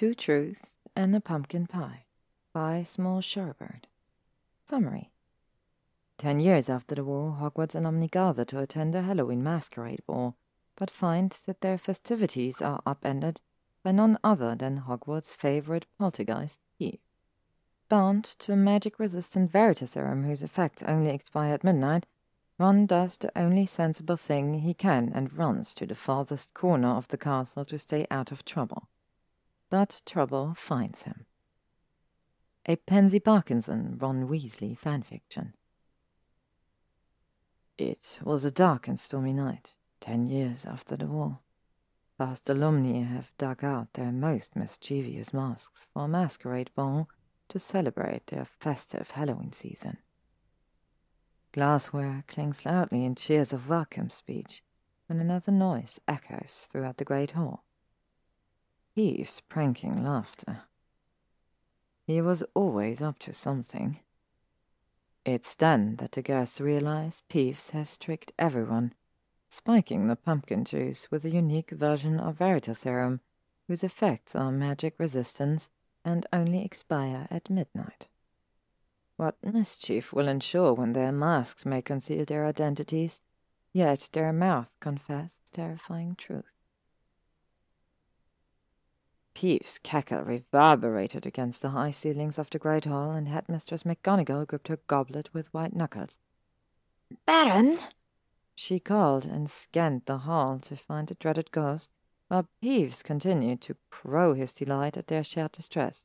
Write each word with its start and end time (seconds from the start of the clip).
Two 0.00 0.14
Truths 0.14 0.72
and 0.96 1.14
a 1.14 1.20
Pumpkin 1.20 1.66
Pie 1.66 2.04
by 2.54 2.82
Small 2.82 3.20
Sherbert. 3.20 3.84
Summary 4.64 5.10
Ten 6.16 6.40
years 6.40 6.70
after 6.70 6.94
the 6.94 7.04
war, 7.04 7.36
Hogwarts 7.38 7.74
alumni 7.74 8.06
gather 8.06 8.46
to 8.46 8.60
attend 8.60 8.94
a 8.94 9.02
Halloween 9.02 9.44
masquerade 9.44 10.00
ball, 10.06 10.36
but 10.74 10.90
find 10.90 11.32
that 11.44 11.60
their 11.60 11.76
festivities 11.76 12.62
are 12.62 12.80
upended 12.86 13.42
by 13.82 13.92
none 13.92 14.16
other 14.24 14.54
than 14.54 14.84
Hogwarts' 14.88 15.36
favorite 15.36 15.84
poltergeist, 15.98 16.60
Peeves. 16.80 17.00
Bound 17.90 18.24
to 18.24 18.54
a 18.54 18.56
magic-resistant 18.56 19.52
Veritaserum 19.52 20.24
whose 20.24 20.42
effects 20.42 20.82
only 20.84 21.10
expire 21.10 21.52
at 21.52 21.62
midnight, 21.62 22.06
Ron 22.56 22.86
does 22.86 23.18
the 23.18 23.38
only 23.38 23.66
sensible 23.66 24.16
thing 24.16 24.60
he 24.60 24.72
can 24.72 25.12
and 25.14 25.30
runs 25.34 25.74
to 25.74 25.84
the 25.84 25.94
farthest 25.94 26.54
corner 26.54 26.88
of 26.88 27.08
the 27.08 27.18
castle 27.18 27.66
to 27.66 27.78
stay 27.78 28.06
out 28.10 28.32
of 28.32 28.46
trouble 28.46 28.88
but 29.70 30.02
trouble 30.04 30.54
finds 30.56 31.04
him. 31.04 31.26
A 32.66 32.76
Pansy 32.76 33.20
Parkinson 33.20 33.96
Ron 33.98 34.28
Weasley 34.28 34.78
fanfiction. 34.78 35.52
It 37.78 38.20
was 38.22 38.44
a 38.44 38.50
dark 38.50 38.88
and 38.88 39.00
stormy 39.00 39.32
night, 39.32 39.76
ten 40.00 40.26
years 40.26 40.66
after 40.66 40.96
the 40.96 41.06
war. 41.06 41.38
Past 42.18 42.50
alumni 42.50 43.02
have 43.02 43.32
dug 43.38 43.64
out 43.64 43.94
their 43.94 44.12
most 44.12 44.54
mischievous 44.54 45.32
masks 45.32 45.86
for 45.94 46.04
a 46.04 46.08
masquerade 46.08 46.70
ball 46.74 47.08
to 47.48 47.58
celebrate 47.58 48.26
their 48.26 48.44
festive 48.44 49.12
Halloween 49.12 49.52
season. 49.52 49.96
Glassware 51.52 52.24
clings 52.28 52.66
loudly 52.66 53.04
in 53.04 53.14
cheers 53.14 53.52
of 53.52 53.68
welcome 53.68 54.10
speech 54.10 54.62
when 55.06 55.18
another 55.18 55.50
noise 55.50 55.98
echoes 56.06 56.68
throughout 56.70 56.98
the 56.98 57.04
great 57.04 57.30
hall. 57.30 57.64
Peeves' 58.96 59.40
pranking 59.48 60.02
laughter. 60.02 60.62
He 62.06 62.20
was 62.20 62.42
always 62.54 63.00
up 63.00 63.18
to 63.20 63.32
something. 63.32 64.00
It's 65.24 65.54
then 65.54 65.96
that 65.96 66.12
the 66.12 66.22
guests 66.22 66.60
realize 66.60 67.22
Peeves 67.28 67.70
has 67.70 67.96
tricked 67.96 68.32
everyone, 68.38 68.94
spiking 69.48 70.08
the 70.08 70.16
pumpkin 70.16 70.64
juice 70.64 71.10
with 71.10 71.24
a 71.24 71.30
unique 71.30 71.70
version 71.70 72.18
of 72.18 72.38
Veritaserum, 72.38 73.20
whose 73.68 73.84
effects 73.84 74.34
are 74.34 74.50
magic 74.50 74.94
resistance 74.98 75.70
and 76.04 76.26
only 76.32 76.64
expire 76.64 77.28
at 77.30 77.50
midnight. 77.50 78.08
What 79.16 79.36
mischief 79.44 80.12
will 80.12 80.28
ensure 80.28 80.72
when 80.72 80.94
their 80.94 81.12
masks 81.12 81.66
may 81.66 81.82
conceal 81.82 82.24
their 82.24 82.46
identities, 82.46 83.20
yet 83.72 84.08
their 84.12 84.32
mouth 84.32 84.74
confess 84.80 85.38
terrifying 85.52 86.16
truth? 86.16 86.59
Peeves' 89.34 89.82
cackle 89.82 90.22
reverberated 90.22 91.26
against 91.26 91.62
the 91.62 91.70
high 91.70 91.90
ceilings 91.90 92.38
of 92.38 92.50
the 92.50 92.58
great 92.58 92.84
hall, 92.84 93.12
and 93.12 93.28
Headmistress 93.28 93.84
McGonagall 93.84 94.46
gripped 94.46 94.68
her 94.68 94.78
goblet 94.86 95.30
with 95.32 95.52
white 95.54 95.74
knuckles. 95.74 96.18
Baron! 97.26 97.78
She 98.54 98.78
called 98.78 99.24
and 99.24 99.48
scanned 99.48 100.02
the 100.04 100.18
hall 100.18 100.58
to 100.60 100.76
find 100.76 101.08
the 101.08 101.14
dreaded 101.14 101.50
ghost, 101.50 101.90
while 102.28 102.48
Peeves 102.62 103.02
continued 103.02 103.60
to 103.62 103.76
crow 103.88 104.34
his 104.34 104.52
delight 104.52 104.96
at 104.96 105.06
their 105.06 105.24
shared 105.24 105.52
distress. 105.52 106.04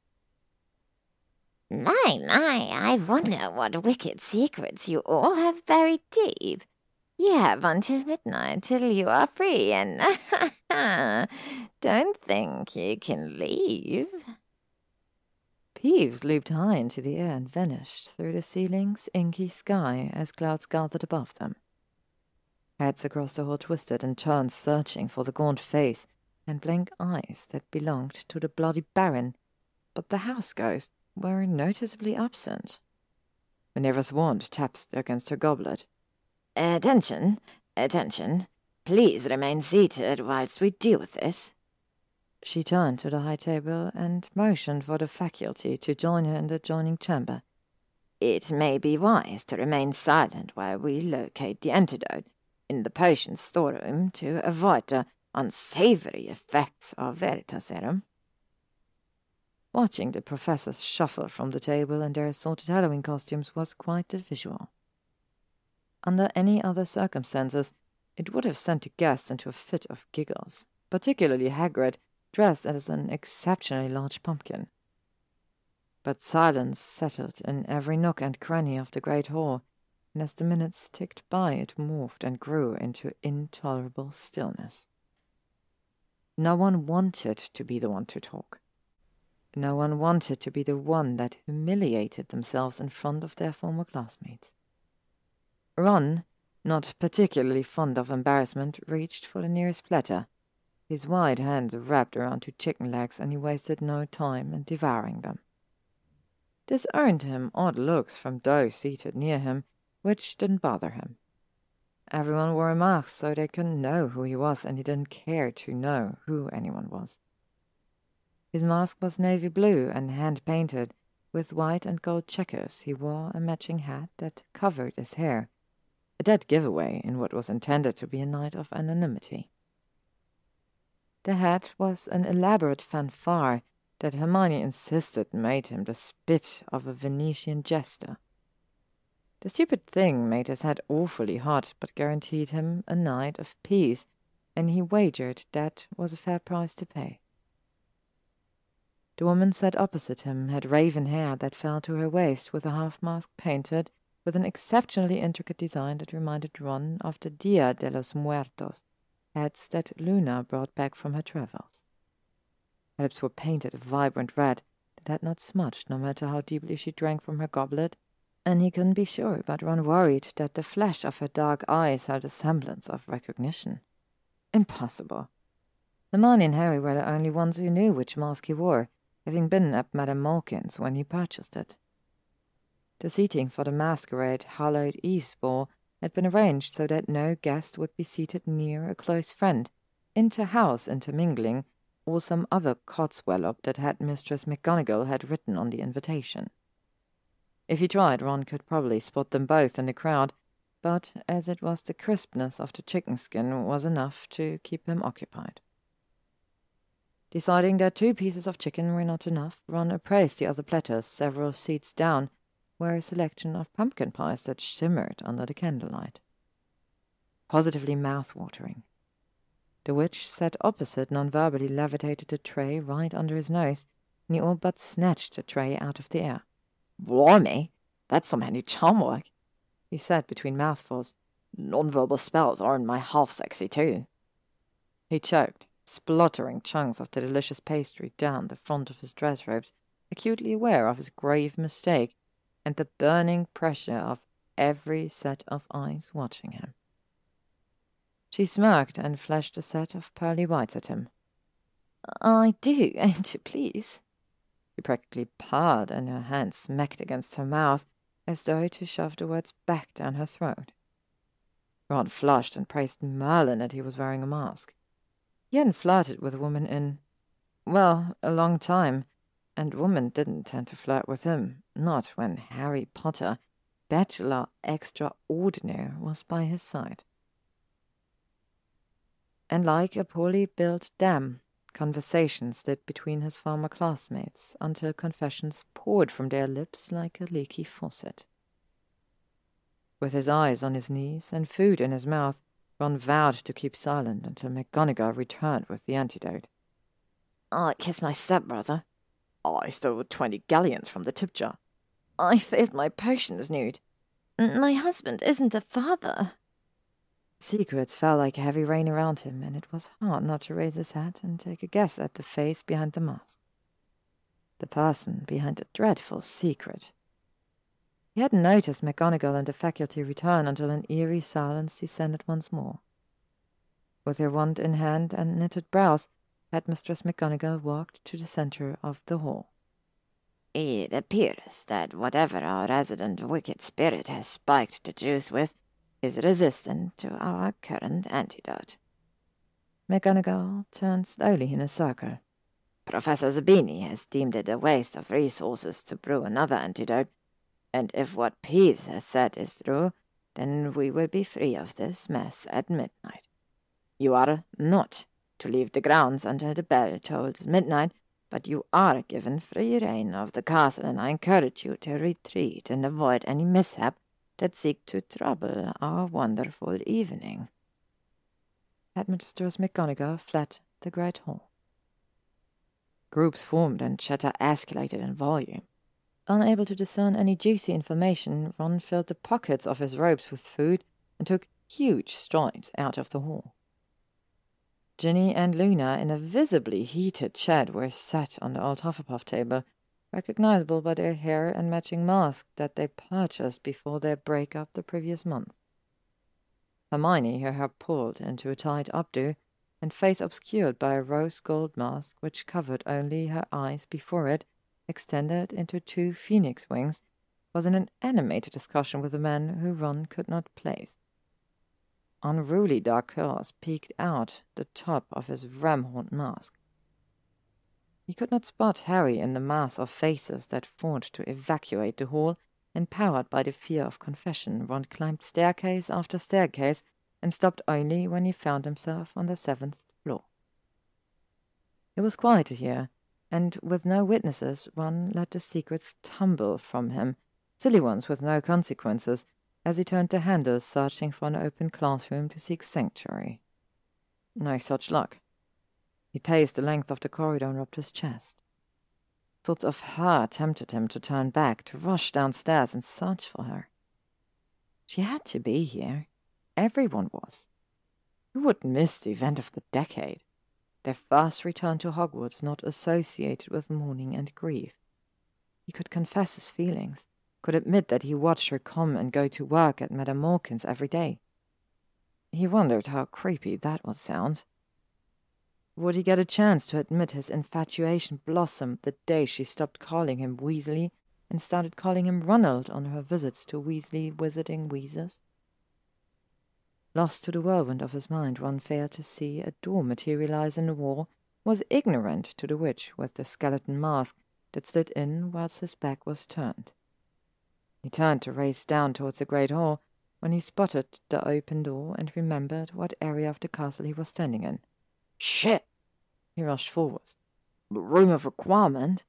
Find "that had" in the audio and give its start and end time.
165.03-165.23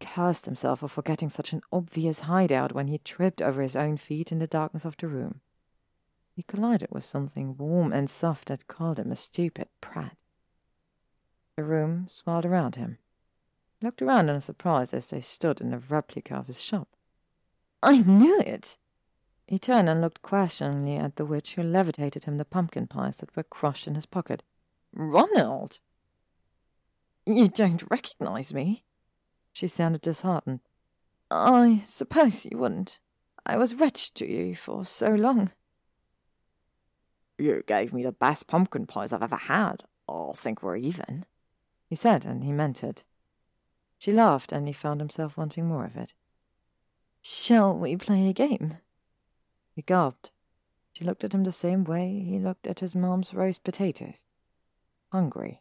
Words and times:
Cursed 0.00 0.46
himself 0.46 0.80
for 0.80 0.88
forgetting 0.88 1.28
such 1.28 1.52
an 1.52 1.60
obvious 1.70 2.20
hideout 2.20 2.72
when 2.72 2.88
he 2.88 2.96
tripped 2.96 3.42
over 3.42 3.60
his 3.60 3.76
own 3.76 3.98
feet 3.98 4.32
in 4.32 4.38
the 4.38 4.46
darkness 4.46 4.86
of 4.86 4.96
the 4.96 5.06
room. 5.06 5.42
He 6.34 6.44
collided 6.44 6.88
with 6.90 7.04
something 7.04 7.58
warm 7.58 7.92
and 7.92 8.08
soft 8.08 8.48
that 8.48 8.68
called 8.68 8.98
him 8.98 9.12
a 9.12 9.16
stupid 9.16 9.68
prat. 9.82 10.16
The 11.56 11.64
room 11.64 12.06
swirled 12.08 12.46
around 12.46 12.76
him. 12.76 12.96
Looked 13.82 14.02
around 14.02 14.28
in 14.28 14.40
surprise 14.40 14.94
as 14.94 15.10
they 15.10 15.20
stood 15.20 15.60
in 15.60 15.74
a 15.74 15.78
replica 15.78 16.34
of 16.34 16.46
his 16.46 16.62
shop. 16.62 16.88
I 17.82 18.00
knew 18.00 18.40
it! 18.40 18.78
He 19.46 19.58
turned 19.58 19.88
and 19.88 20.00
looked 20.00 20.22
questioningly 20.22 20.96
at 20.96 21.16
the 21.16 21.26
witch 21.26 21.54
who 21.54 21.62
levitated 21.62 22.24
him 22.24 22.38
the 22.38 22.44
pumpkin 22.44 22.86
pies 22.86 23.18
that 23.18 23.34
were 23.36 23.42
crushed 23.42 23.86
in 23.86 23.94
his 23.94 24.06
pocket. 24.06 24.42
Ronald! 24.92 25.78
You 27.24 27.48
don't 27.48 27.88
recognize 27.90 28.52
me? 28.52 28.84
She 29.52 29.68
sounded 29.68 30.00
disheartened. 30.00 30.60
I 31.30 31.82
suppose 31.86 32.46
you 32.46 32.58
wouldn't. 32.58 32.98
I 33.44 33.56
was 33.56 33.74
wretched 33.74 34.14
to 34.16 34.26
you 34.26 34.56
for 34.56 34.84
so 34.84 35.10
long. 35.10 35.52
You 37.38 37.62
gave 37.66 37.92
me 37.92 38.02
the 38.02 38.12
best 38.12 38.46
pumpkin 38.46 38.86
pies 38.86 39.12
I've 39.12 39.22
ever 39.22 39.36
had. 39.36 39.84
I'll 40.08 40.34
think 40.34 40.62
we're 40.62 40.76
even 40.76 41.26
he 41.88 41.94
said, 41.94 42.24
and 42.24 42.42
he 42.42 42.52
meant 42.52 42.82
it. 42.82 43.04
She 43.98 44.12
laughed, 44.12 44.52
and 44.52 44.66
he 44.66 44.72
found 44.72 45.00
himself 45.00 45.36
wanting 45.36 45.66
more 45.66 45.84
of 45.84 45.96
it. 45.96 46.12
Shall 47.22 47.76
we 47.76 47.96
play 47.96 48.28
a 48.28 48.32
game? 48.32 48.78
He 49.74 49.82
gulped. 49.82 50.30
She 50.92 51.04
looked 51.04 51.24
at 51.24 51.34
him 51.34 51.44
the 51.44 51.52
same 51.52 51.84
way 51.84 52.22
he 52.24 52.38
looked 52.38 52.66
at 52.66 52.80
his 52.80 52.96
mom's 52.96 53.34
roast 53.34 53.64
potatoes. 53.64 54.24
Hungry. 55.12 55.60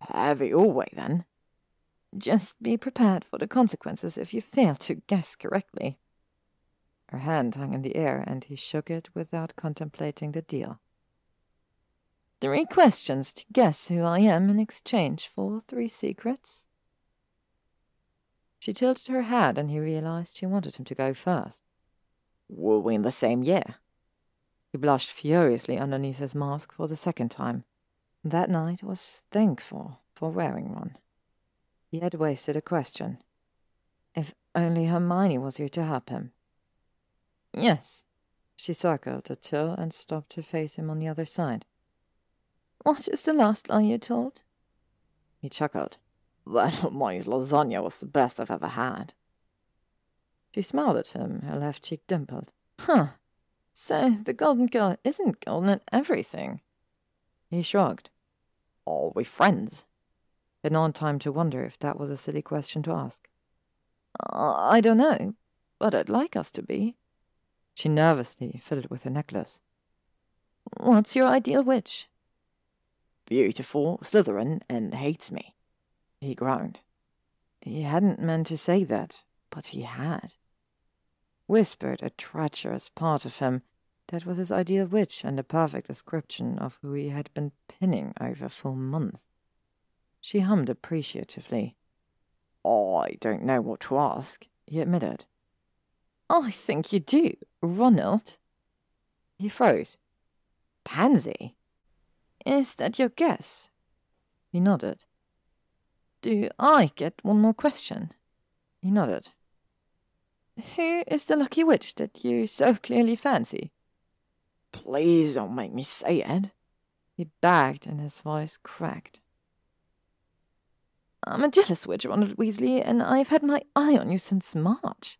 Have 0.00 0.40
your 0.40 0.70
way, 0.72 0.88
then. 0.92 1.24
Just 2.16 2.62
be 2.62 2.76
prepared 2.76 3.24
for 3.24 3.38
the 3.38 3.46
consequences 3.46 4.18
if 4.18 4.34
you 4.34 4.40
fail 4.40 4.74
to 4.76 4.96
guess 5.06 5.36
correctly. 5.36 5.98
Her 7.08 7.18
hand 7.18 7.54
hung 7.54 7.74
in 7.74 7.82
the 7.82 7.96
air, 7.96 8.24
and 8.26 8.44
he 8.44 8.56
shook 8.56 8.90
it 8.90 9.10
without 9.14 9.56
contemplating 9.56 10.32
the 10.32 10.42
deal. 10.42 10.80
Three 12.40 12.64
questions 12.64 13.32
to 13.34 13.44
guess 13.52 13.88
who 13.88 14.02
I 14.02 14.20
am 14.20 14.48
in 14.48 14.58
exchange 14.58 15.28
for 15.28 15.60
three 15.60 15.88
secrets. 15.88 16.66
She 18.62 18.72
tilted 18.72 19.08
her 19.08 19.22
head, 19.22 19.58
and 19.58 19.72
he 19.72 19.80
realized 19.80 20.36
she 20.36 20.46
wanted 20.46 20.76
him 20.76 20.84
to 20.84 20.94
go 20.94 21.12
first. 21.14 21.62
Were 22.48 22.78
we 22.78 22.94
in 22.94 23.02
the 23.02 23.10
same 23.10 23.42
year? 23.42 23.74
He 24.70 24.78
blushed 24.78 25.10
furiously 25.10 25.78
underneath 25.78 26.18
his 26.18 26.32
mask 26.32 26.72
for 26.72 26.86
the 26.86 26.94
second 26.94 27.32
time. 27.32 27.64
That 28.22 28.48
night 28.48 28.84
was 28.84 29.24
thankful 29.32 29.98
for 30.14 30.30
wearing 30.30 30.72
one. 30.76 30.96
He 31.90 31.98
had 31.98 32.14
wasted 32.14 32.54
a 32.54 32.62
question. 32.62 33.18
If 34.14 34.32
only 34.54 34.86
Hermione 34.86 35.38
was 35.38 35.56
here 35.56 35.68
to 35.70 35.84
help 35.84 36.08
him. 36.08 36.30
Yes. 37.52 38.04
She 38.54 38.74
circled 38.74 39.24
the 39.24 39.34
till 39.34 39.70
and 39.70 39.92
stopped 39.92 40.30
to 40.34 40.42
face 40.44 40.76
him 40.76 40.88
on 40.88 41.00
the 41.00 41.08
other 41.08 41.26
side. 41.26 41.64
What 42.84 43.08
is 43.08 43.24
the 43.24 43.32
last 43.32 43.68
lie 43.68 43.80
you 43.80 43.98
told? 43.98 44.42
He 45.40 45.48
chuckled. 45.48 45.96
That 46.52 46.74
Hermione's 46.76 47.26
lasagna 47.26 47.82
was 47.82 48.00
the 48.00 48.06
best 48.06 48.40
I've 48.40 48.50
ever 48.50 48.68
had. 48.68 49.14
She 50.54 50.62
smiled 50.62 50.96
at 50.96 51.08
him, 51.08 51.42
her 51.42 51.56
left 51.56 51.84
cheek 51.84 52.02
dimpled. 52.06 52.52
Huh. 52.80 53.06
So 53.72 54.16
the 54.24 54.32
golden 54.32 54.66
girl 54.66 54.96
isn't 55.04 55.44
golden 55.44 55.70
at 55.70 55.82
everything. 55.92 56.60
He 57.48 57.62
shrugged. 57.62 58.10
Are 58.86 59.12
we 59.14 59.24
friends? 59.24 59.84
Had 60.62 60.94
time 60.94 61.18
to 61.20 61.32
wonder 61.32 61.64
if 61.64 61.78
that 61.78 61.98
was 61.98 62.10
a 62.10 62.16
silly 62.16 62.42
question 62.42 62.82
to 62.82 62.92
ask. 62.92 63.28
Uh, 64.20 64.54
I 64.54 64.80
don't 64.80 64.98
know, 64.98 65.34
but 65.78 65.94
I'd 65.94 66.08
like 66.08 66.36
us 66.36 66.50
to 66.52 66.62
be. 66.62 66.96
She 67.74 67.88
nervously 67.88 68.60
fiddled 68.62 68.90
with 68.90 69.04
her 69.04 69.10
necklace. 69.10 69.58
What's 70.76 71.16
your 71.16 71.26
ideal 71.26 71.62
witch? 71.62 72.08
beautiful 73.32 73.98
Slytherin 74.02 74.60
and 74.68 74.94
hates 74.94 75.32
me. 75.32 75.54
He 76.22 76.36
groaned. 76.36 76.82
He 77.60 77.82
hadn't 77.82 78.20
meant 78.20 78.46
to 78.46 78.56
say 78.56 78.84
that, 78.84 79.24
but 79.50 79.66
he 79.66 79.82
had. 79.82 80.34
Whispered 81.48 82.00
a 82.00 82.10
treacherous 82.10 82.88
part 82.88 83.24
of 83.24 83.40
him 83.40 83.62
that 84.06 84.24
was 84.24 84.36
his 84.36 84.52
ideal 84.52 84.86
witch 84.86 85.24
and 85.24 85.40
a 85.40 85.42
perfect 85.42 85.88
description 85.88 86.60
of 86.60 86.78
who 86.80 86.92
he 86.92 87.08
had 87.08 87.28
been 87.34 87.50
pinning 87.66 88.14
over 88.20 88.48
for 88.48 88.76
months. 88.76 89.24
She 90.20 90.40
hummed 90.40 90.70
appreciatively. 90.70 91.74
I 92.64 93.16
don't 93.18 93.42
know 93.42 93.60
what 93.60 93.80
to 93.80 93.98
ask, 93.98 94.46
he 94.64 94.78
admitted. 94.78 95.24
I 96.30 96.52
think 96.52 96.92
you 96.92 97.00
do, 97.00 97.36
Ronald. 97.60 98.38
He 99.38 99.48
froze. 99.48 99.98
Pansy? 100.84 101.56
Is 102.46 102.76
that 102.76 103.00
your 103.00 103.08
guess? 103.08 103.70
He 104.52 104.60
nodded. 104.60 105.04
Do 106.22 106.48
I 106.58 106.92
get 106.94 107.14
one 107.22 107.40
more 107.40 107.52
question? 107.52 108.12
He 108.80 108.90
nodded. 108.90 109.30
Who 110.76 111.02
is 111.08 111.24
the 111.24 111.36
lucky 111.36 111.64
witch 111.64 111.96
that 111.96 112.24
you 112.24 112.46
so 112.46 112.74
clearly 112.74 113.16
fancy? 113.16 113.72
Please 114.70 115.34
don't 115.34 115.54
make 115.54 115.74
me 115.74 115.82
say 115.82 116.22
it. 116.22 116.50
He 117.16 117.28
begged, 117.40 117.86
and 117.86 118.00
his 118.00 118.20
voice 118.20 118.56
cracked. 118.56 119.20
I'm 121.24 121.42
a 121.42 121.50
jealous 121.50 121.86
witch, 121.86 122.04
Ronald 122.04 122.36
Weasley, 122.36 122.80
and 122.84 123.02
I've 123.02 123.28
had 123.28 123.42
my 123.42 123.62
eye 123.74 123.96
on 123.96 124.10
you 124.10 124.18
since 124.18 124.54
March. 124.54 125.18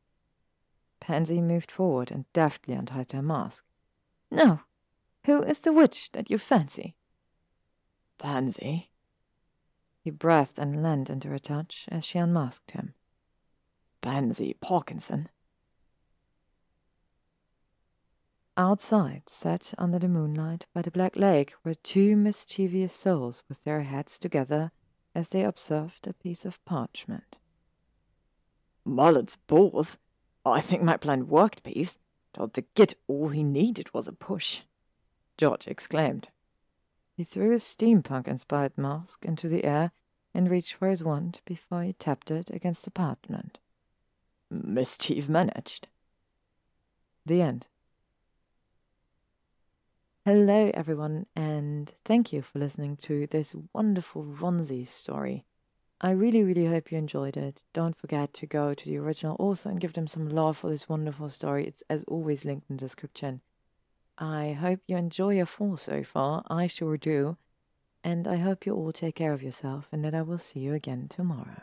Pansy 1.01 1.41
moved 1.41 1.73
forward 1.73 2.13
and 2.13 2.33
deftly 2.33 2.75
untied 2.75 3.11
her 3.11 3.23
mask. 3.23 3.65
Now, 4.31 4.65
who 5.27 5.43
is 5.43 5.61
the 5.61 5.73
witch 5.73 6.11
that 6.13 6.31
you 6.31 6.39
fancy? 6.39 6.95
Pansy. 8.19 8.92
He 10.03 10.11
breathed 10.11 10.59
and 10.59 10.83
leaned 10.83 11.09
into 11.09 11.29
her 11.29 11.39
touch 11.39 11.87
as 11.91 12.05
she 12.05 12.19
unmasked 12.19 12.73
him. 12.73 12.95
Pansy 14.01 14.55
Parkinson. 14.61 15.29
Outside, 18.57 19.23
set 19.29 19.73
under 19.79 19.99
the 19.99 20.09
moonlight 20.09 20.67
by 20.75 20.83
the 20.83 20.91
Black 20.91 21.17
Lake, 21.17 21.55
were 21.65 21.75
two 21.75 22.17
mischievous 22.17 22.93
souls 22.93 23.43
with 23.49 23.63
their 23.63 23.83
heads 23.83 24.19
together 24.19 24.73
as 25.15 25.29
they 25.29 25.45
observed 25.45 26.07
a 26.07 26.13
piece 26.13 26.45
of 26.45 26.63
parchment. 26.65 27.37
Merlin's 28.85 29.37
balls. 29.37 29.99
I 30.45 30.61
think 30.61 30.83
my 30.83 30.97
plan 30.97 31.29
worked, 31.29 31.63
Peeves. 31.63 31.97
Told 32.35 32.55
the 32.55 32.65
git 32.75 32.95
all 33.07 33.29
he 33.29 33.45
needed 33.45 33.95
was 33.95 34.09
a 34.09 34.13
push. 34.13 34.63
George 35.39 35.69
exclaimed. 35.69 36.29
He 37.15 37.25
threw 37.25 37.51
his 37.51 37.63
steampunk 37.63 38.27
inspired 38.27 38.79
mask 38.79 39.25
into 39.25 39.49
the 39.49 39.65
air 39.65 39.93
and 40.35 40.51
reached 40.51 40.75
for 40.75 40.89
his 40.89 41.05
wand 41.05 41.41
before 41.45 41.83
he 41.83 41.93
tapped 41.93 42.31
it 42.31 42.51
against 42.51 42.85
the 42.85 42.91
parchment. 42.91 43.59
Mischief 44.51 45.29
managed. 45.29 45.89
The 47.27 47.43
end. 47.43 47.67
Hello, 50.25 50.71
everyone, 50.73 51.27
and 51.35 51.93
thank 52.05 52.33
you 52.33 52.43
for 52.43 52.59
listening 52.59 52.97
to 52.99 53.27
this 53.27 53.55
wonderful 53.73 54.25
Ronsy 54.25 54.87
story. 54.87 55.45
I 56.01 56.11
really, 56.11 56.43
really 56.43 56.67
hope 56.67 56.91
you 56.91 56.99
enjoyed 56.99 57.37
it. 57.37 57.63
Don't 57.73 57.97
forget 57.97 58.33
to 58.35 58.47
go 58.47 58.73
to 58.73 58.89
the 58.89 58.99
original 58.99 59.37
author 59.39 59.69
and 59.69 59.81
give 59.81 59.93
them 59.93 60.07
some 60.07 60.29
love 60.29 60.57
for 60.57 60.71
this 60.71 60.89
wonderful 60.89 61.29
story. 61.29 61.67
It's, 61.67 61.83
as 61.91 62.05
always, 62.05 62.45
linked 62.45 62.71
in 62.71 62.77
the 62.77 62.81
description. 62.81 63.41
I 64.19 64.53
hope 64.53 64.81
you 64.87 64.97
enjoy 64.97 65.37
your 65.37 65.47
fall 65.47 65.77
so 65.77 66.03
far. 66.05 66.45
I 66.49 66.67
sure 66.67 66.97
do. 66.97 67.37
And 68.05 68.27
I 68.27 68.37
hope 68.37 68.67
you 68.67 68.75
all 68.75 68.93
take 68.93 69.17
care 69.17 69.33
of 69.33 69.43
yourself 69.43 69.89
and 69.93 70.05
that 70.05 70.15
I 70.15 70.23
will 70.23 70.39
see 70.39 70.61
you 70.61 70.75
again 70.75 71.07
tomorrow. 71.09 71.63